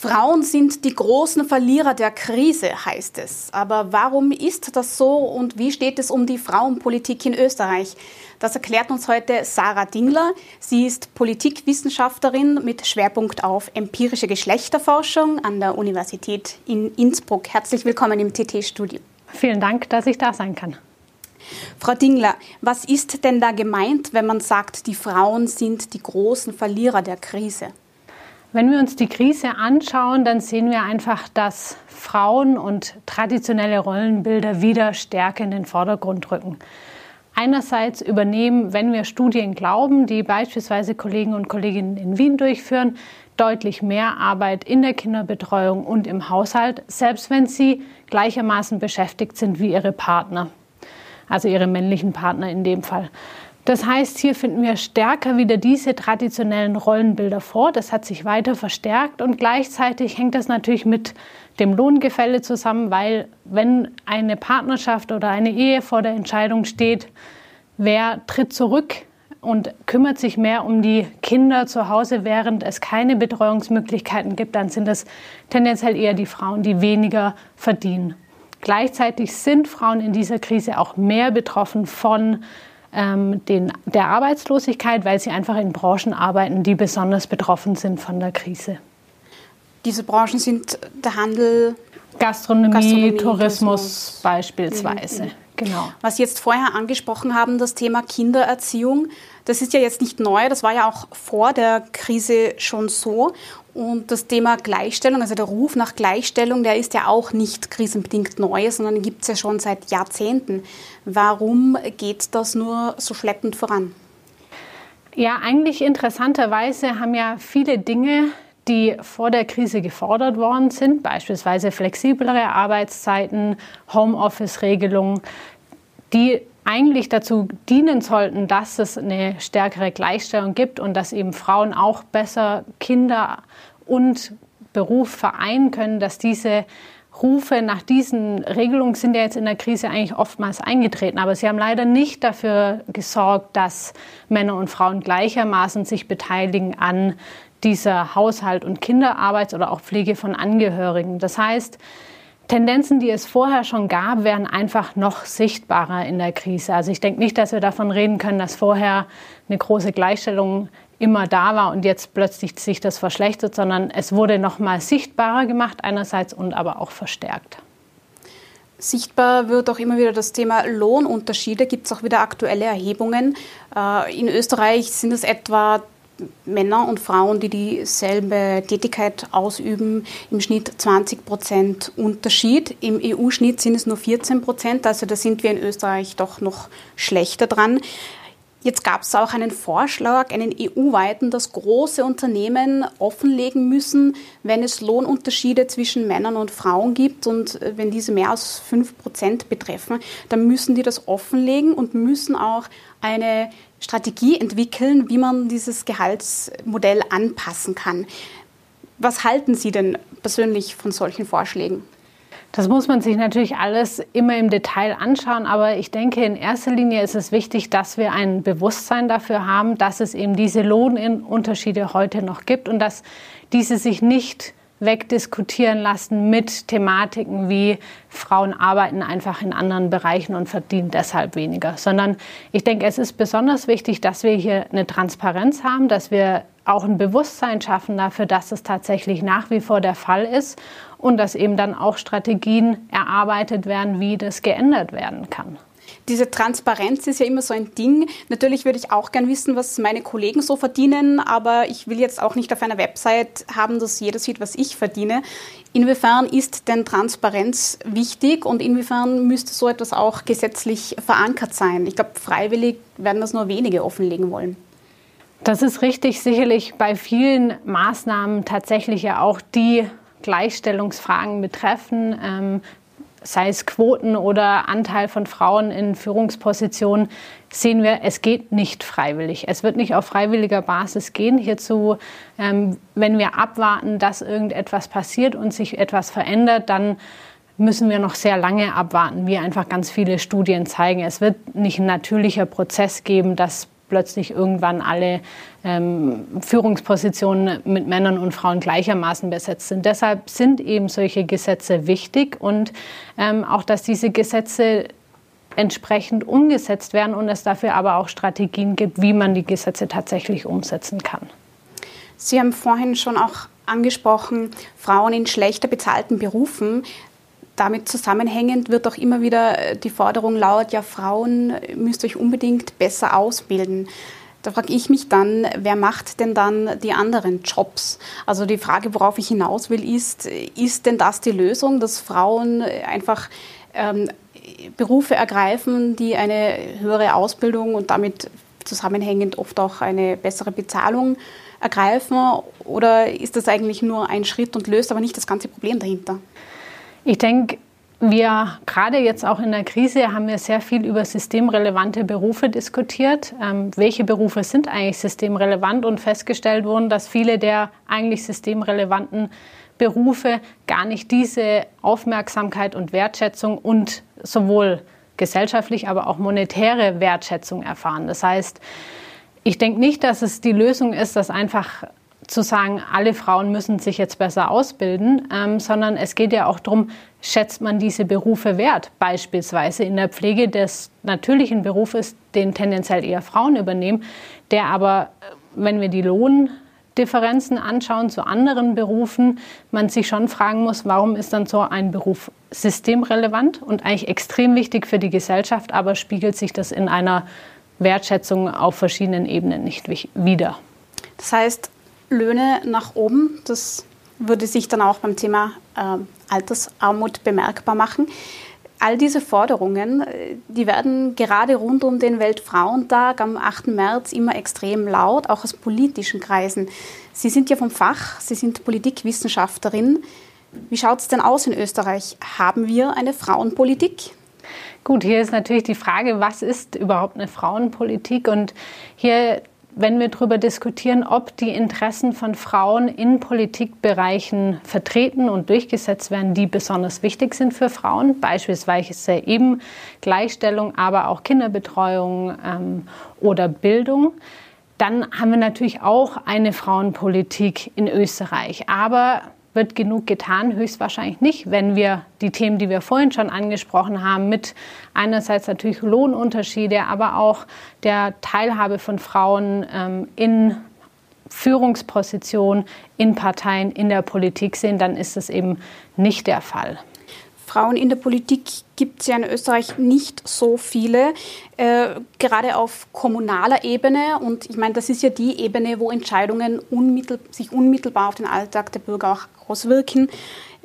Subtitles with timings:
[0.00, 3.48] Frauen sind die großen Verlierer der Krise, heißt es.
[3.50, 7.96] Aber warum ist das so und wie steht es um die Frauenpolitik in Österreich?
[8.38, 10.34] Das erklärt uns heute Sarah Dingler.
[10.60, 17.48] Sie ist Politikwissenschaftlerin mit Schwerpunkt auf empirische Geschlechterforschung an der Universität in Innsbruck.
[17.48, 19.00] Herzlich willkommen im TT-Studio.
[19.26, 20.76] Vielen Dank, dass ich da sein kann.
[21.80, 26.54] Frau Dingler, was ist denn da gemeint, wenn man sagt, die Frauen sind die großen
[26.54, 27.72] Verlierer der Krise?
[28.50, 34.62] Wenn wir uns die Krise anschauen, dann sehen wir einfach, dass Frauen und traditionelle Rollenbilder
[34.62, 36.58] wieder stärker in den Vordergrund rücken.
[37.34, 42.96] Einerseits übernehmen, wenn wir Studien glauben, die beispielsweise Kollegen und Kolleginnen in Wien durchführen,
[43.36, 49.60] deutlich mehr Arbeit in der Kinderbetreuung und im Haushalt, selbst wenn sie gleichermaßen beschäftigt sind
[49.60, 50.48] wie ihre Partner,
[51.28, 53.10] also ihre männlichen Partner in dem Fall.
[53.68, 57.70] Das heißt, hier finden wir stärker wieder diese traditionellen Rollenbilder vor.
[57.70, 61.12] Das hat sich weiter verstärkt und gleichzeitig hängt das natürlich mit
[61.60, 67.08] dem Lohngefälle zusammen, weil wenn eine Partnerschaft oder eine Ehe vor der Entscheidung steht,
[67.76, 68.94] wer tritt zurück
[69.42, 74.70] und kümmert sich mehr um die Kinder zu Hause, während es keine Betreuungsmöglichkeiten gibt, dann
[74.70, 75.04] sind es
[75.50, 78.14] tendenziell eher die Frauen, die weniger verdienen.
[78.62, 82.44] Gleichzeitig sind Frauen in dieser Krise auch mehr betroffen von
[82.92, 88.20] ähm, den, der Arbeitslosigkeit, weil sie einfach in Branchen arbeiten, die besonders betroffen sind von
[88.20, 88.78] der Krise.
[89.84, 91.76] Diese Branchen sind der Handel,
[92.18, 95.24] Gastronomie, Gastronomie Tourismus, Tourismus, beispielsweise.
[95.24, 95.30] Mhm.
[95.58, 95.92] Genau.
[96.00, 99.08] Was Sie jetzt vorher angesprochen haben, das Thema Kindererziehung,
[99.44, 103.32] das ist ja jetzt nicht neu, das war ja auch vor der Krise schon so.
[103.74, 108.38] Und das Thema Gleichstellung, also der Ruf nach Gleichstellung, der ist ja auch nicht krisenbedingt
[108.38, 110.62] neu, sondern gibt es ja schon seit Jahrzehnten.
[111.04, 113.94] Warum geht das nur so schleppend voran?
[115.14, 118.30] Ja, eigentlich interessanterweise haben ja viele Dinge,
[118.68, 123.56] die vor der Krise gefordert worden sind, beispielsweise flexiblere Arbeitszeiten,
[123.92, 125.20] Homeoffice-Regelungen,
[126.12, 131.72] die eigentlich dazu dienen sollten, dass es eine stärkere Gleichstellung gibt und dass eben Frauen
[131.72, 133.38] auch besser Kinder
[133.86, 134.34] und
[134.74, 136.66] Beruf vereinen können, dass diese
[137.22, 141.48] Rufe nach diesen Regelungen sind ja jetzt in der Krise eigentlich oftmals eingetreten, aber sie
[141.48, 143.92] haben leider nicht dafür gesorgt, dass
[144.28, 147.14] Männer und Frauen gleichermaßen sich beteiligen an
[147.64, 151.18] dieser Haushalt- und Kinderarbeit oder auch Pflege von Angehörigen.
[151.18, 151.78] Das heißt,
[152.48, 156.74] Tendenzen, die es vorher schon gab, werden einfach noch sichtbarer in der Krise.
[156.74, 159.06] Also ich denke nicht, dass wir davon reden können, dass vorher
[159.48, 160.68] eine große Gleichstellung
[160.98, 165.46] immer da war und jetzt plötzlich sich das verschlechtert, sondern es wurde noch mal sichtbarer
[165.46, 167.58] gemacht einerseits und aber auch verstärkt.
[168.78, 171.66] Sichtbar wird auch immer wieder das Thema Lohnunterschiede.
[171.66, 173.36] Gibt es auch wieder aktuelle Erhebungen?
[173.76, 175.82] Äh, in Österreich sind es etwa
[176.44, 182.76] Männer und Frauen, die dieselbe Tätigkeit ausüben, im Schnitt 20 Prozent Unterschied.
[182.80, 186.68] Im EU-Schnitt sind es nur 14 Prozent, also da sind wir in Österreich doch noch
[186.96, 187.80] schlechter dran.
[188.64, 194.80] Jetzt gab es auch einen Vorschlag, einen EU-weiten, dass große Unternehmen offenlegen müssen, wenn es
[194.80, 200.48] Lohnunterschiede zwischen Männern und Frauen gibt und wenn diese mehr als 5 Prozent betreffen, dann
[200.48, 202.64] müssen die das offenlegen und müssen auch
[203.00, 203.50] eine
[203.80, 208.06] Strategie entwickeln, wie man dieses Gehaltsmodell anpassen kann.
[208.98, 211.84] Was halten Sie denn persönlich von solchen Vorschlägen?
[212.52, 216.72] Das muss man sich natürlich alles immer im Detail anschauen, aber ich denke, in erster
[216.72, 221.92] Linie ist es wichtig, dass wir ein Bewusstsein dafür haben, dass es eben diese Lohnunterschiede
[221.92, 223.02] heute noch gibt und dass
[223.52, 227.78] diese sich nicht wegdiskutieren lassen mit Thematiken wie
[228.08, 232.16] Frauen arbeiten einfach in anderen Bereichen und verdienen deshalb weniger, sondern
[232.52, 236.84] ich denke, es ist besonders wichtig, dass wir hier eine Transparenz haben, dass wir auch
[236.84, 240.60] ein Bewusstsein schaffen dafür, dass es tatsächlich nach wie vor der Fall ist
[240.98, 245.58] und dass eben dann auch Strategien erarbeitet werden, wie das geändert werden kann.
[246.08, 248.08] Diese Transparenz ist ja immer so ein Ding.
[248.28, 252.22] Natürlich würde ich auch gern wissen, was meine Kollegen so verdienen, aber ich will jetzt
[252.22, 255.22] auch nicht auf einer Website haben, dass jeder sieht, was ich verdiene.
[255.72, 261.86] Inwiefern ist denn Transparenz wichtig und inwiefern müsste so etwas auch gesetzlich verankert sein?
[261.86, 264.56] Ich glaube, freiwillig werden das nur wenige offenlegen wollen.
[265.44, 269.88] Das ist richtig, sicherlich bei vielen Maßnahmen tatsächlich ja auch die
[270.22, 272.18] Gleichstellungsfragen betreffen.
[272.22, 272.60] Ähm,
[273.22, 277.08] sei es Quoten oder Anteil von Frauen in Führungspositionen,
[277.52, 279.48] sehen wir, es geht nicht freiwillig.
[279.48, 281.38] Es wird nicht auf freiwilliger Basis gehen.
[281.38, 281.96] Hierzu,
[282.38, 286.96] ähm, wenn wir abwarten, dass irgendetwas passiert und sich etwas verändert, dann
[287.56, 291.00] müssen wir noch sehr lange abwarten, wie einfach ganz viele Studien zeigen.
[291.00, 295.20] Es wird nicht ein natürlicher Prozess geben, dass plötzlich irgendwann alle
[295.64, 299.84] ähm, Führungspositionen mit Männern und Frauen gleichermaßen besetzt sind.
[299.84, 302.72] Deshalb sind eben solche Gesetze wichtig und
[303.16, 304.88] ähm, auch, dass diese Gesetze
[305.56, 310.46] entsprechend umgesetzt werden und es dafür aber auch Strategien gibt, wie man die Gesetze tatsächlich
[310.46, 311.28] umsetzen kann.
[312.16, 316.84] Sie haben vorhin schon auch angesprochen, Frauen in schlechter bezahlten Berufen.
[317.58, 323.16] Damit zusammenhängend wird auch immer wieder die Forderung laut, ja, Frauen müsst euch unbedingt besser
[323.16, 323.88] ausbilden.
[324.42, 327.98] Da frage ich mich dann, wer macht denn dann die anderen Jobs?
[328.26, 332.62] Also die Frage, worauf ich hinaus will, ist, ist denn das die Lösung, dass Frauen
[332.62, 333.28] einfach
[333.74, 334.08] ähm,
[334.76, 338.30] Berufe ergreifen, die eine höhere Ausbildung und damit
[338.64, 341.16] zusammenhängend oft auch eine bessere Bezahlung
[341.58, 342.16] ergreifen?
[342.64, 346.20] Oder ist das eigentlich nur ein Schritt und löst aber nicht das ganze Problem dahinter?
[347.08, 347.56] Ich denke,
[348.00, 353.34] wir gerade jetzt auch in der Krise haben wir sehr viel über systemrelevante Berufe diskutiert.
[353.42, 359.30] Ähm, welche Berufe sind eigentlich systemrelevant und festgestellt wurden, dass viele der eigentlich systemrelevanten
[359.78, 364.82] Berufe gar nicht diese Aufmerksamkeit und Wertschätzung und sowohl
[365.16, 368.06] gesellschaftlich, aber auch monetäre Wertschätzung erfahren.
[368.06, 368.60] Das heißt,
[369.44, 371.84] ich denke nicht, dass es die Lösung ist, dass einfach
[372.28, 376.60] zu sagen, alle Frauen müssen sich jetzt besser ausbilden, ähm, sondern es geht ja auch
[376.60, 376.90] darum,
[377.22, 378.92] schätzt man diese Berufe wert.
[378.98, 384.04] Beispielsweise in der Pflege des natürlichen Berufes, den tendenziell eher Frauen übernehmen,
[384.50, 389.38] der aber, äh, wenn wir die Lohndifferenzen anschauen zu anderen Berufen,
[389.70, 394.54] man sich schon fragen muss, warum ist dann so ein Beruf systemrelevant und eigentlich extrem
[394.54, 397.26] wichtig für die Gesellschaft, aber spiegelt sich das in einer
[397.78, 400.58] Wertschätzung auf verschiedenen Ebenen nicht wieder.
[401.16, 401.70] Das heißt,
[402.10, 403.40] Löhne nach oben.
[403.44, 403.84] Das
[404.18, 408.06] würde sich dann auch beim Thema äh, Altersarmut bemerkbar machen.
[408.80, 413.68] All diese Forderungen, äh, die werden gerade rund um den Weltfrauentag am 8.
[413.68, 416.68] März immer extrem laut, auch aus politischen Kreisen.
[417.12, 420.02] Sie sind ja vom Fach, Sie sind Politikwissenschaftlerin.
[420.70, 422.16] Wie schaut es denn aus in Österreich?
[422.38, 424.10] Haben wir eine Frauenpolitik?
[424.84, 428.28] Gut, hier ist natürlich die Frage, was ist überhaupt eine Frauenpolitik?
[428.28, 428.54] Und
[428.96, 429.42] hier
[429.74, 436.34] wenn wir darüber diskutieren, ob die Interessen von Frauen in Politikbereichen vertreten und durchgesetzt werden,
[436.34, 439.60] die besonders wichtig sind für Frauen, beispielsweise eben
[440.00, 442.88] Gleichstellung, aber auch Kinderbetreuung ähm,
[443.20, 444.12] oder Bildung,
[444.78, 448.68] dann haben wir natürlich auch eine Frauenpolitik in Österreich.
[448.68, 449.22] Aber
[449.58, 450.54] wird genug getan?
[450.54, 454.54] Höchstwahrscheinlich nicht, wenn wir die Themen, die wir vorhin schon angesprochen haben, mit
[454.94, 457.44] einerseits natürlich Lohnunterschiede, aber auch
[457.82, 460.56] der Teilhabe von Frauen ähm, in
[461.28, 462.64] Führungspositionen,
[462.96, 465.58] in Parteien, in der Politik sehen, dann ist das eben
[465.96, 466.78] nicht der Fall.
[467.48, 468.42] Frauen in der Politik
[468.76, 471.14] gibt es ja in Österreich nicht so viele,
[471.56, 474.18] äh, gerade auf kommunaler Ebene.
[474.20, 478.26] Und ich meine, das ist ja die Ebene, wo Entscheidungen unmittel sich unmittelbar auf den
[478.26, 480.08] Alltag der Bürger auch auswirken.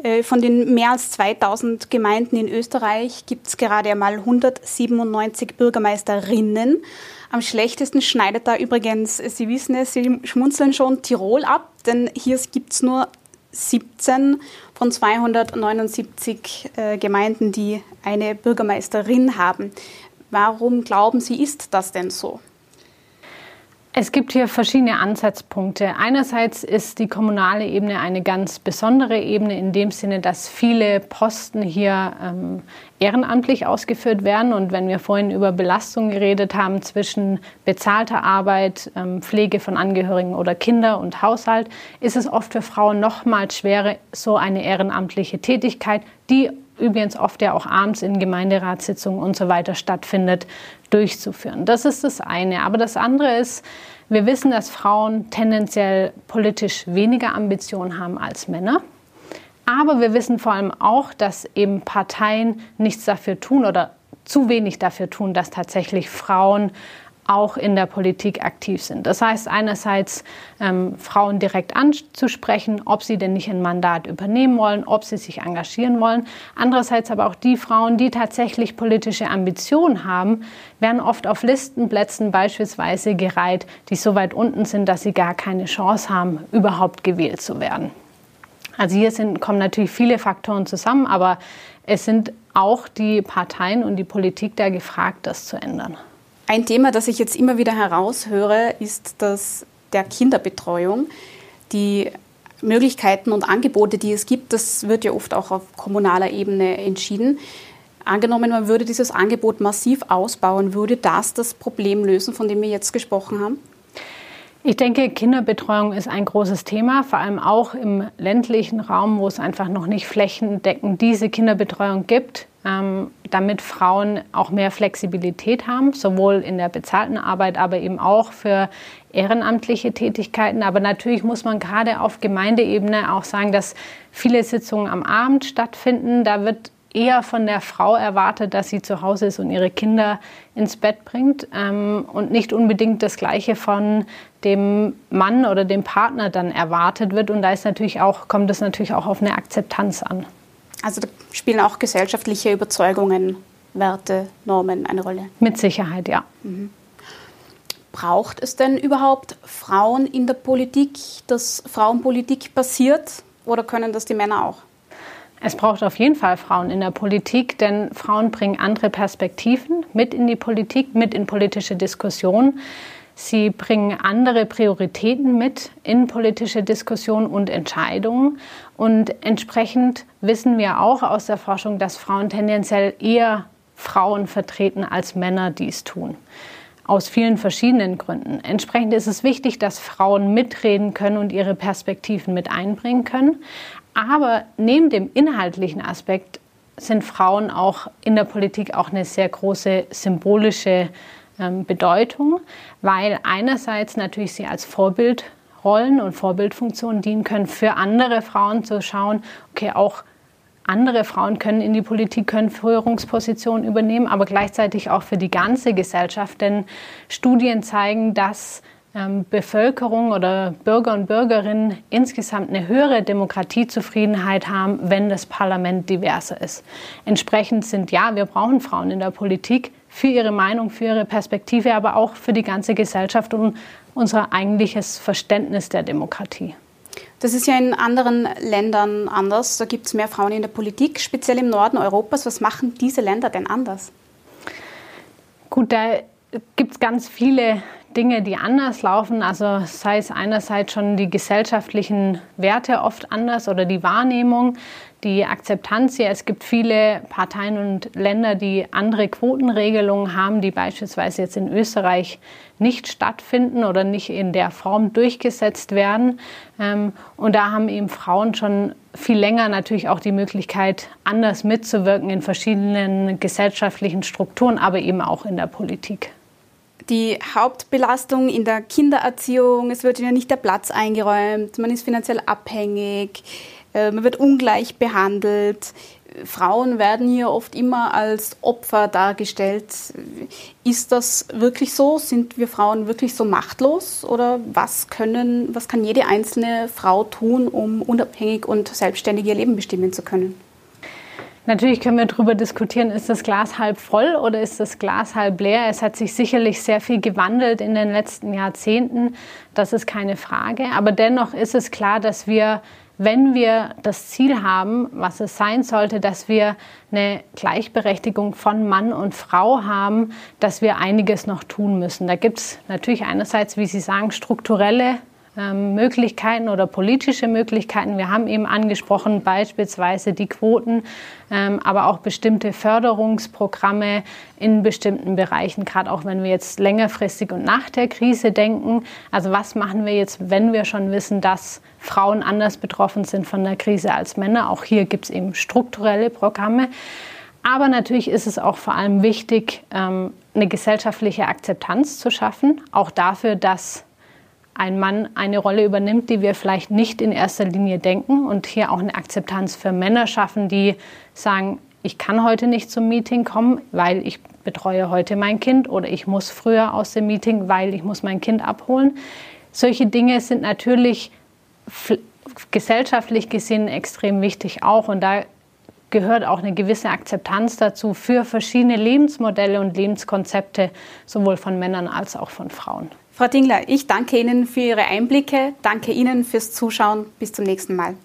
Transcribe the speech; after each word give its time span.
Äh, 0.04 0.24
von 0.24 0.42
den 0.42 0.74
mehr 0.74 0.92
als 0.92 1.12
2000 1.12 1.90
Gemeinden 1.90 2.36
in 2.36 2.50
Österreich 2.50 3.26
gibt 3.26 3.48
es 3.48 3.58
gerade 3.58 3.90
einmal 3.92 4.16
197 4.16 5.56
Bürgermeisterinnen. 5.56 6.84
Am 7.32 7.42
schlechtesten 7.42 8.02
schneidet 8.02 8.48
da 8.48 8.58
übrigens, 8.58 9.18
Sie 9.18 9.48
wissen 9.48 9.76
es, 9.76 9.94
Sie 9.94 10.20
schmunzeln 10.24 10.74
schon, 10.74 11.02
Tirol 11.02 11.46
ab, 11.46 11.72
denn 11.86 12.12
hier 12.16 12.40
gibt 12.52 12.74
es 12.74 12.84
nur 12.84 13.08
17 13.54 14.42
von 14.74 14.92
279 14.92 16.72
äh, 16.76 16.98
Gemeinden, 16.98 17.52
die 17.52 17.82
eine 18.04 18.36
Bürgermeisterin 18.36 19.38
haben. 19.38 19.72
Warum 20.32 20.84
glauben 20.84 21.22
Sie, 21.22 21.42
ist 21.42 21.74
das 21.74 21.92
denn 21.92 22.10
so? 22.10 22.40
Es 23.96 24.12
gibt 24.12 24.34
hier 24.34 24.48
verschiedene 24.48 24.98
Ansatzpunkte. 24.98 25.96
Einerseits 26.00 26.64
ist 26.64 26.98
die 26.98 27.08
kommunale 27.08 27.68
Ebene 27.68 28.00
eine 28.00 28.24
ganz 28.24 28.58
besondere 28.58 29.20
Ebene 29.20 29.56
in 29.56 29.72
dem 29.72 29.92
Sinne, 29.92 30.20
dass 30.20 30.50
viele 30.50 31.00
Posten 31.00 31.62
hier 31.62 32.14
ähm, 32.20 32.64
ehrenamtlich 33.00 33.68
ausgeführt 33.68 34.24
werden. 34.24 34.52
Und 34.52 34.72
wenn 34.72 34.88
wir 34.88 34.98
vorhin 34.98 35.30
über 35.30 35.52
Belastung 35.52 36.10
geredet 36.10 36.56
haben 36.56 36.82
zwischen 36.82 37.40
bezahlter 37.66 38.24
Arbeit, 38.24 38.92
ähm, 38.96 39.22
Pflege 39.22 39.60
von 39.60 39.78
Angehörigen 39.78 40.34
oder 40.34 40.56
Kinder 40.56 41.00
und 41.00 41.22
Haushalt, 41.22 41.70
ist 42.00 42.16
es 42.16 42.28
oft 42.28 42.54
für 42.54 42.64
Frauen 42.64 43.00
noch 43.00 43.26
mal 43.26 43.52
schwerer, 43.52 43.98
so 44.12 44.38
eine 44.38 44.64
ehrenamtliche 44.64 45.38
Tätigkeit, 45.38 46.02
die 46.32 46.50
übrigens 46.80 47.18
oft 47.18 47.42
ja 47.42 47.54
auch 47.54 47.66
abends 47.66 48.02
in 48.02 48.20
Gemeinderatssitzungen 48.20 49.22
und 49.22 49.36
so 49.36 49.48
weiter 49.48 49.76
stattfindet, 49.76 50.48
durchzuführen. 50.90 51.66
Das 51.66 51.86
ist 51.86 52.04
das 52.04 52.22
eine. 52.22 52.62
Aber 52.64 52.78
das 52.78 52.98
andere 52.98 53.38
ist, 53.38 53.66
wir 54.10 54.26
wissen, 54.26 54.52
dass 54.52 54.70
Frauen 54.70 55.30
tendenziell 55.30 56.14
politisch 56.28 56.84
weniger 56.88 57.36
Ambitionen 57.36 58.00
haben 58.00 58.18
als 58.18 58.48
Männer. 58.48 58.82
Aber 59.66 60.02
wir 60.02 60.14
wissen 60.14 60.40
vor 60.40 60.54
allem 60.54 60.72
auch, 60.72 61.14
dass 61.14 61.46
eben 61.56 61.82
Parteien 61.82 62.62
nichts 62.78 63.06
dafür 63.06 63.40
tun 63.40 63.66
oder 63.66 63.92
zu 64.26 64.50
wenig 64.50 64.80
dafür 64.80 65.10
tun, 65.10 65.34
dass 65.34 65.50
tatsächlich 65.50 66.10
Frauen 66.10 66.72
auch 67.28 67.58
in 67.58 67.76
der 67.76 67.86
Politik 67.86 68.44
aktiv 68.44 68.82
sind. 68.82 69.08
Das 69.08 69.22
heißt 69.22 69.48
einerseits 69.48 70.24
ähm, 70.60 70.98
Frauen 70.98 71.40
direkt 71.40 71.76
anzusprechen, 71.76 72.82
ob 72.86 73.04
sie 73.04 73.18
denn 73.18 73.34
nicht 73.34 73.50
ein 73.50 73.62
Mandat 73.62 74.08
übernehmen 74.08 74.58
wollen, 74.58 74.84
ob 74.84 75.04
sie 75.04 75.18
sich 75.18 75.40
engagieren 75.40 76.00
wollen. 76.00 76.28
Andererseits 76.56 77.12
aber 77.12 77.28
auch 77.28 77.36
die 77.36 77.58
Frauen, 77.58 77.98
die 77.98 78.12
tatsächlich 78.12 78.76
politische 78.76 79.30
Ambitionen 79.30 80.04
haben, 80.04 80.44
werden 80.80 81.00
oft 81.00 81.28
auf 81.28 81.44
Listenplätzen 81.44 82.32
beispielsweise 82.32 83.16
gereiht, 83.16 83.66
die 83.90 83.96
so 83.96 84.16
weit 84.16 84.34
unten 84.34 84.66
sind, 84.66 84.88
dass 84.88 85.04
sie 85.04 85.14
gar 85.14 85.34
keine 85.34 85.66
Chance 85.66 86.10
haben, 86.10 86.40
überhaupt 86.52 87.04
gewählt 87.04 87.42
zu 87.42 87.60
werden. 87.60 87.92
Also 88.78 88.98
hier 88.98 89.12
sind, 89.12 89.40
kommen 89.40 89.60
natürlich 89.60 89.92
viele 89.92 90.18
Faktoren 90.18 90.66
zusammen, 90.66 91.06
aber 91.06 91.38
es 91.86 92.06
sind 92.06 92.34
auch 92.54 92.88
die 92.88 93.22
Parteien 93.22 93.84
und 93.84 93.98
die 93.98 94.04
Politik 94.04 94.56
da 94.56 94.70
gefragt, 94.70 95.28
das 95.28 95.46
zu 95.46 95.62
ändern. 95.62 95.98
Ein 96.46 96.66
Thema, 96.66 96.92
das 96.92 97.08
ich 97.08 97.20
jetzt 97.20 97.36
immer 97.36 97.58
wieder 97.58 97.76
heraushöre, 97.76 98.76
ist 98.80 99.16
das 99.20 99.66
der 99.94 100.04
Kinderbetreuung. 100.04 101.08
Die 101.72 102.12
Möglichkeiten 102.62 103.32
und 103.32 103.48
Angebote, 103.48 103.98
die 103.98 104.12
es 104.12 104.26
gibt, 104.26 104.54
das 104.54 104.88
wird 104.88 105.06
ja 105.06 105.12
oft 105.12 105.34
auch 105.34 105.52
auf 105.52 105.62
kommunaler 105.78 106.32
Ebene 106.32 106.78
entschieden. 106.78 107.40
Angenommen, 108.06 108.50
man 108.50 108.68
würde 108.68 108.84
dieses 108.84 109.12
Angebot 109.12 109.62
massiv 109.62 110.02
ausbauen, 110.10 110.74
würde 110.74 110.98
das 110.98 111.34
das 111.34 111.54
Problem 111.54 112.04
lösen, 112.04 112.34
von 112.34 112.50
dem 112.50 112.62
wir 112.62 112.70
jetzt 112.70 112.92
gesprochen 112.92 113.40
haben? 113.40 113.60
Ich 114.66 114.78
denke, 114.78 115.10
Kinderbetreuung 115.10 115.94
ist 115.94 116.08
ein 116.08 116.26
großes 116.26 116.64
Thema, 116.64 117.04
vor 117.04 117.20
allem 117.20 117.40
auch 117.40 117.74
im 117.74 118.08
ländlichen 118.18 118.80
Raum, 118.80 119.20
wo 119.20 119.28
es 119.28 119.40
einfach 119.40 119.68
noch 119.68 119.88
nicht 119.88 120.08
flächendeckend 120.08 121.02
diese 121.02 121.30
Kinderbetreuung 121.30 122.08
gibt, 122.08 122.48
damit 122.64 123.62
Frauen 123.62 124.22
auch 124.32 124.50
mehr 124.50 124.72
Flexibilität 124.72 125.68
haben, 125.68 125.92
sowohl 125.92 126.36
in 126.36 126.58
der 126.58 126.70
bezahlten 126.70 127.18
Arbeit, 127.18 127.58
aber 127.58 127.78
eben 127.78 128.00
auch 128.00 128.32
für 128.32 128.70
ehrenamtliche 129.12 129.92
Tätigkeiten. 129.92 130.64
Aber 130.64 130.80
natürlich 130.80 131.24
muss 131.24 131.44
man 131.44 131.60
gerade 131.60 132.00
auf 132.00 132.22
Gemeindeebene 132.22 133.14
auch 133.14 133.26
sagen, 133.26 133.52
dass 133.52 133.76
viele 134.12 134.44
Sitzungen 134.44 134.90
am 134.90 135.04
Abend 135.04 135.44
stattfinden. 135.44 136.24
Da 136.24 136.46
wird 136.46 136.72
eher 136.94 137.22
von 137.22 137.48
der 137.48 137.60
Frau 137.60 137.96
erwartet, 137.96 138.54
dass 138.54 138.70
sie 138.70 138.82
zu 138.82 139.02
Hause 139.02 139.26
ist 139.26 139.40
und 139.40 139.50
ihre 139.50 139.70
Kinder 139.70 140.20
ins 140.56 140.78
Bett 140.78 141.04
bringt 141.04 141.48
ähm, 141.54 142.06
und 142.14 142.32
nicht 142.32 142.54
unbedingt 142.54 143.04
das 143.04 143.18
Gleiche 143.18 143.56
von 143.56 144.06
dem 144.44 144.94
Mann 145.10 145.46
oder 145.46 145.66
dem 145.66 145.84
Partner 145.84 146.30
dann 146.30 146.52
erwartet 146.52 147.14
wird. 147.14 147.30
Und 147.30 147.42
da 147.42 147.52
ist 147.52 147.66
natürlich 147.66 148.00
auch, 148.00 148.28
kommt 148.28 148.50
es 148.50 148.62
natürlich 148.62 148.94
auch 148.94 149.08
auf 149.08 149.22
eine 149.22 149.36
Akzeptanz 149.36 150.04
an. 150.04 150.26
Also 150.84 151.00
da 151.00 151.08
spielen 151.32 151.62
auch 151.62 151.80
gesellschaftliche 151.80 152.52
Überzeugungen, 152.52 153.38
Werte, 153.74 154.28
Normen 154.46 154.86
eine 154.86 155.02
Rolle. 155.02 155.30
Mit 155.40 155.58
Sicherheit, 155.58 156.10
ja. 156.10 156.26
Mhm. 156.44 156.70
Braucht 157.94 158.44
es 158.44 158.58
denn 158.58 158.78
überhaupt 158.78 159.38
Frauen 159.44 160.06
in 160.06 160.28
der 160.28 160.34
Politik, 160.34 160.98
dass 161.28 161.64
Frauenpolitik 161.66 162.54
passiert 162.54 163.24
oder 163.46 163.64
können 163.64 163.94
das 163.94 164.04
die 164.06 164.14
Männer 164.14 164.46
auch? 164.46 164.58
Es 165.40 165.56
braucht 165.56 165.84
auf 165.84 165.98
jeden 166.00 166.16
Fall 166.16 166.38
Frauen 166.38 166.70
in 166.70 166.82
der 166.82 166.92
Politik, 166.92 167.58
denn 167.58 167.94
Frauen 167.94 168.32
bringen 168.32 168.60
andere 168.60 168.90
Perspektiven 168.90 169.86
mit 169.94 170.14
in 170.14 170.28
die 170.28 170.36
Politik, 170.36 170.96
mit 170.96 171.14
in 171.14 171.26
politische 171.28 171.76
Diskussionen. 171.76 172.60
Sie 173.16 173.52
bringen 173.52 173.98
andere 174.02 174.46
Prioritäten 174.46 175.38
mit 175.38 175.72
in 175.84 176.08
politische 176.08 176.64
Diskussionen 176.64 177.28
und 177.28 177.50
Entscheidungen. 177.50 178.40
Und 178.76 179.24
entsprechend 179.24 180.06
wissen 180.22 180.58
wir 180.58 180.80
auch 180.80 181.04
aus 181.04 181.28
der 181.28 181.38
Forschung, 181.38 181.78
dass 181.78 181.98
Frauen 181.98 182.30
tendenziell 182.30 182.94
eher 183.00 183.46
Frauen 183.76 184.28
vertreten 184.28 184.84
als 184.84 185.16
Männer 185.16 185.52
dies 185.52 185.84
tun. 185.84 186.16
Aus 186.86 187.08
vielen 187.08 187.38
verschiedenen 187.38 187.98
Gründen. 187.98 188.40
Entsprechend 188.44 188.94
ist 188.94 189.08
es 189.08 189.24
wichtig, 189.24 189.58
dass 189.60 189.80
Frauen 189.80 190.34
mitreden 190.34 190.94
können 190.94 191.18
und 191.18 191.32
ihre 191.32 191.56
Perspektiven 191.56 192.34
mit 192.34 192.52
einbringen 192.52 193.04
können. 193.04 193.38
Aber 193.94 194.44
neben 194.58 194.90
dem 194.90 195.10
inhaltlichen 195.14 195.82
Aspekt 195.82 196.40
sind 196.78 197.04
Frauen 197.04 197.52
auch 197.52 197.88
in 198.04 198.16
der 198.16 198.24
Politik 198.24 198.74
auch 198.74 198.90
eine 198.90 199.06
sehr 199.06 199.30
große 199.30 199.86
symbolische 199.92 200.90
ähm, 201.40 201.66
Bedeutung, 201.66 202.40
weil 202.82 203.20
einerseits 203.24 203.98
natürlich 203.98 204.34
sie 204.34 204.46
als 204.46 204.66
Vorbildrollen 204.66 206.02
und 206.02 206.14
Vorbildfunktionen 206.14 207.02
dienen 207.02 207.24
können, 207.24 207.48
für 207.48 207.74
andere 207.74 208.22
Frauen 208.22 208.64
zu 208.64 208.82
schauen, 208.82 209.24
okay, 209.52 209.72
auch 209.72 210.04
andere 210.66 211.04
Frauen 211.04 211.40
können 211.40 211.62
in 211.62 211.74
die 211.74 211.82
Politik, 211.82 212.28
können 212.28 212.50
Führungspositionen 212.50 213.68
übernehmen, 213.68 214.08
aber 214.08 214.26
gleichzeitig 214.26 214.90
auch 214.90 215.04
für 215.04 215.18
die 215.18 215.32
ganze 215.32 215.74
Gesellschaft. 215.74 216.40
Denn 216.40 216.66
Studien 217.10 217.64
zeigen, 217.64 218.14
dass 218.14 218.62
ähm, 218.96 219.26
Bevölkerung 219.30 220.12
oder 220.12 220.54
Bürger 220.64 220.94
und 220.94 221.08
Bürgerinnen 221.08 221.80
insgesamt 221.90 222.50
eine 222.50 222.68
höhere 222.68 223.02
Demokratiezufriedenheit 223.02 224.48
haben, 224.48 224.80
wenn 224.84 225.10
das 225.10 225.26
Parlament 225.26 225.90
diverser 225.90 226.40
ist. 226.40 226.64
Entsprechend 227.04 227.66
sind 227.66 227.92
ja, 227.92 228.16
wir 228.16 228.26
brauchen 228.26 228.62
Frauen 228.62 228.92
in 228.92 229.00
der 229.00 229.12
Politik 229.12 229.72
für 229.94 230.08
ihre 230.08 230.32
Meinung, 230.32 230.72
für 230.72 230.86
ihre 230.86 231.06
Perspektive, 231.06 231.76
aber 231.76 231.96
auch 231.96 232.16
für 232.16 232.34
die 232.34 232.42
ganze 232.42 232.74
Gesellschaft 232.74 233.32
und 233.36 233.56
unser 233.94 234.34
eigentliches 234.34 234.98
Verständnis 234.98 235.70
der 235.70 235.84
Demokratie. 235.84 236.56
Das 237.20 237.36
ist 237.36 237.46
ja 237.46 237.58
in 237.60 237.76
anderen 237.76 238.28
Ländern 238.42 239.08
anders. 239.08 239.58
Da 239.58 239.66
gibt 239.66 239.86
es 239.86 239.94
mehr 239.94 240.08
Frauen 240.08 240.32
in 240.32 240.42
der 240.42 240.50
Politik, 240.50 241.00
speziell 241.00 241.38
im 241.38 241.50
Norden 241.50 241.78
Europas. 241.78 242.26
Was 242.26 242.42
machen 242.42 242.74
diese 242.74 243.02
Länder 243.02 243.30
denn 243.30 243.46
anders? 243.46 243.92
Gut, 245.52 245.72
da 245.72 246.00
gibt 246.56 246.72
es 246.72 246.80
ganz 246.80 247.08
viele 247.08 247.62
Dinge, 247.94 248.22
die 248.22 248.36
anders 248.36 248.82
laufen. 248.82 249.22
Also 249.22 249.62
sei 249.66 249.98
es 249.98 250.12
einerseits 250.12 250.74
schon 250.74 250.98
die 250.98 251.10
gesellschaftlichen 251.10 252.20
Werte 252.38 252.82
oft 252.82 253.12
anders 253.12 253.48
oder 253.48 253.66
die 253.66 253.84
Wahrnehmung, 253.84 254.58
die 255.04 255.26
Akzeptanz 255.26 255.98
hier. 255.98 256.10
Es 256.10 256.26
gibt 256.26 256.44
viele 256.44 257.02
Parteien 257.10 257.58
und 257.58 257.96
Länder, 257.96 258.36
die 258.36 258.66
andere 258.72 259.08
Quotenregelungen 259.08 260.16
haben, 260.16 260.42
die 260.42 260.52
beispielsweise 260.52 261.24
jetzt 261.24 261.38
in 261.38 261.52
Österreich 261.52 262.20
nicht 262.60 262.88
stattfinden 262.88 263.64
oder 263.64 263.84
nicht 263.84 264.10
in 264.10 264.32
der 264.32 264.52
Form 264.52 264.94
durchgesetzt 264.94 265.74
werden. 265.74 266.20
Ähm, 266.60 266.94
und 267.18 267.36
da 267.36 267.52
haben 267.52 267.68
eben 267.70 267.90
Frauen 267.90 268.34
schon 268.34 268.76
viel 268.94 269.18
länger 269.18 269.50
natürlich 269.50 269.90
auch 269.90 270.00
die 270.00 270.12
Möglichkeit, 270.12 270.88
anders 271.04 271.44
mitzuwirken 271.44 272.10
in 272.10 272.22
verschiedenen 272.22 273.20
gesellschaftlichen 273.20 274.04
Strukturen, 274.04 274.58
aber 274.58 274.80
eben 274.80 275.02
auch 275.02 275.26
in 275.26 275.36
der 275.36 275.48
Politik 275.48 276.12
die 276.90 277.20
Hauptbelastung 277.36 278.30
in 278.30 278.46
der 278.46 278.62
Kindererziehung, 278.62 279.72
es 279.72 279.84
wird 279.84 280.00
ihnen 280.00 280.14
nicht 280.14 280.30
der 280.30 280.38
Platz 280.38 280.72
eingeräumt, 280.72 281.58
man 281.58 281.72
ist 281.72 281.84
finanziell 281.84 282.22
abhängig, 282.26 283.24
äh, 283.74 283.92
man 283.92 284.04
wird 284.04 284.18
ungleich 284.18 284.78
behandelt. 284.78 285.74
Frauen 286.26 286.78
werden 286.78 287.10
hier 287.10 287.30
oft 287.30 287.56
immer 287.56 287.96
als 287.96 288.38
Opfer 288.42 288.88
dargestellt. 288.88 289.66
Ist 290.64 290.92
das 290.92 291.26
wirklich 291.34 291.74
so? 291.74 291.98
Sind 291.98 292.38
wir 292.38 292.48
Frauen 292.48 292.86
wirklich 292.86 293.16
so 293.16 293.26
machtlos? 293.26 294.06
Oder 294.06 294.40
was 294.54 294.90
können, 294.90 295.56
was 295.56 295.68
kann 295.68 295.84
jede 295.84 296.06
einzelne 296.06 296.70
Frau 296.74 297.04
tun, 297.04 297.48
um 297.48 297.82
unabhängig 297.82 298.48
und 298.48 298.68
selbstständig 298.68 299.26
ihr 299.26 299.34
Leben 299.34 299.56
bestimmen 299.56 299.92
zu 299.92 300.04
können? 300.04 300.40
Natürlich 301.46 301.82
können 301.82 301.98
wir 301.98 302.06
darüber 302.06 302.36
diskutieren, 302.36 302.90
ist 302.90 303.10
das 303.10 303.22
Glas 303.22 303.60
halb 303.60 303.78
voll 303.78 304.16
oder 304.16 304.40
ist 304.40 304.62
das 304.62 304.80
Glas 304.80 305.14
halb 305.14 305.42
leer. 305.42 305.66
Es 305.68 305.82
hat 305.82 305.98
sich 305.98 306.14
sicherlich 306.14 306.62
sehr 306.62 306.80
viel 306.80 307.02
gewandelt 307.02 307.60
in 307.60 307.76
den 307.76 307.92
letzten 307.92 308.34
Jahrzehnten, 308.34 309.16
das 309.54 309.74
ist 309.74 309.86
keine 309.86 310.16
Frage. 310.16 310.68
Aber 310.74 310.94
dennoch 310.94 311.34
ist 311.34 311.54
es 311.54 311.70
klar, 311.70 312.00
dass 312.00 312.28
wir, 312.28 312.62
wenn 312.98 313.34
wir 313.34 313.72
das 313.84 314.08
Ziel 314.08 314.42
haben, 314.42 314.88
was 314.94 315.20
es 315.20 315.36
sein 315.36 315.64
sollte, 315.64 316.00
dass 316.00 316.30
wir 316.30 316.56
eine 316.94 317.26
Gleichberechtigung 317.36 318.36
von 318.36 318.70
Mann 318.70 318.94
und 318.94 319.14
Frau 319.14 319.64
haben, 319.64 320.14
dass 320.40 320.62
wir 320.62 320.78
einiges 320.78 321.28
noch 321.28 321.44
tun 321.44 321.78
müssen. 321.78 322.08
Da 322.08 322.16
gibt 322.16 322.40
es 322.40 322.60
natürlich 322.70 323.04
einerseits, 323.04 323.58
wie 323.58 323.66
Sie 323.66 323.82
sagen, 323.82 324.12
strukturelle 324.12 325.00
ähm, 325.38 325.74
Möglichkeiten 325.74 326.50
oder 326.50 326.68
politische 326.68 327.28
Möglichkeiten. 327.28 327.98
Wir 327.98 328.10
haben 328.10 328.28
eben 328.28 328.46
angesprochen, 328.46 329.24
beispielsweise 329.24 330.14
die 330.14 330.28
Quoten, 330.28 330.84
ähm, 331.32 331.60
aber 331.64 331.88
auch 331.88 332.00
bestimmte 332.00 332.54
Förderungsprogramme 332.54 334.04
in 334.40 334.62
bestimmten 334.62 335.16
Bereichen, 335.16 335.66
gerade 335.66 335.92
auch 335.92 336.06
wenn 336.06 336.24
wir 336.24 336.30
jetzt 336.30 336.60
längerfristig 336.60 337.32
und 337.32 337.44
nach 337.44 337.70
der 337.70 337.88
Krise 337.88 338.32
denken. 338.32 338.84
Also 339.10 339.32
was 339.32 339.56
machen 339.56 339.86
wir 339.86 339.96
jetzt, 339.96 340.30
wenn 340.30 340.54
wir 340.54 340.66
schon 340.66 340.92
wissen, 340.92 341.22
dass 341.22 341.62
Frauen 341.80 342.22
anders 342.22 342.58
betroffen 342.58 343.04
sind 343.04 343.26
von 343.26 343.44
der 343.44 343.56
Krise 343.56 343.94
als 343.94 344.18
Männer? 344.18 344.50
Auch 344.50 344.64
hier 344.64 344.86
gibt 344.86 345.06
es 345.06 345.10
eben 345.10 345.34
strukturelle 345.34 346.10
Programme. 346.10 346.70
Aber 347.42 347.68
natürlich 347.68 348.10
ist 348.10 348.26
es 348.26 348.40
auch 348.40 348.58
vor 348.58 348.76
allem 348.76 349.02
wichtig, 349.02 349.64
ähm, 349.74 350.14
eine 350.34 350.48
gesellschaftliche 350.48 351.28
Akzeptanz 351.28 352.00
zu 352.00 352.10
schaffen, 352.10 352.62
auch 352.72 352.90
dafür, 352.90 353.36
dass 353.36 353.84
ein 354.56 354.80
Mann 354.80 355.10
eine 355.16 355.40
Rolle 355.40 355.66
übernimmt, 355.66 356.10
die 356.10 356.22
wir 356.22 356.36
vielleicht 356.36 356.72
nicht 356.72 357.02
in 357.02 357.12
erster 357.12 357.46
Linie 357.46 357.80
denken 357.80 358.28
und 358.28 358.46
hier 358.46 358.72
auch 358.72 358.80
eine 358.80 358.94
Akzeptanz 358.94 359.56
für 359.56 359.72
Männer 359.72 360.08
schaffen, 360.08 360.48
die 360.48 360.76
sagen, 361.14 361.60
ich 361.82 361.98
kann 361.98 362.24
heute 362.24 362.48
nicht 362.48 362.72
zum 362.72 362.88
Meeting 362.88 363.24
kommen, 363.24 363.62
weil 363.72 364.06
ich 364.08 364.22
betreue 364.44 364.90
heute 364.90 365.16
mein 365.16 365.40
Kind 365.40 365.70
oder 365.70 365.90
ich 365.90 366.08
muss 366.08 366.30
früher 366.30 366.74
aus 366.74 366.94
dem 366.94 367.08
Meeting, 367.08 367.48
weil 367.48 367.74
ich 367.74 367.84
muss 367.84 368.04
mein 368.04 368.22
Kind 368.22 368.46
abholen. 368.46 368.98
Solche 369.52 369.86
Dinge 369.86 370.22
sind 370.22 370.42
natürlich 370.42 371.12
gesellschaftlich 372.52 373.30
gesehen 373.30 373.68
extrem 373.68 374.22
wichtig 374.22 374.64
auch 374.64 374.88
und 374.88 375.02
da 375.02 375.24
gehört 375.90 376.26
auch 376.26 376.40
eine 376.40 376.54
gewisse 376.54 376.90
Akzeptanz 376.90 377.58
dazu 377.58 377.94
für 377.94 378.26
verschiedene 378.26 378.78
Lebensmodelle 378.78 379.62
und 379.62 379.78
Lebenskonzepte, 379.78 380.72
sowohl 381.06 381.38
von 381.38 381.60
Männern 381.60 381.88
als 381.88 382.16
auch 382.16 382.32
von 382.32 382.50
Frauen. 382.50 382.90
Frau 383.16 383.28
Dingler, 383.28 383.70
ich 383.70 383.86
danke 383.86 384.18
Ihnen 384.18 384.48
für 384.48 384.62
Ihre 384.62 384.86
Einblicke, 384.86 385.54
danke 385.62 385.92
Ihnen 385.92 386.24
fürs 386.24 386.52
Zuschauen. 386.52 387.06
Bis 387.20 387.32
zum 387.32 387.46
nächsten 387.46 387.76
Mal. 387.76 387.96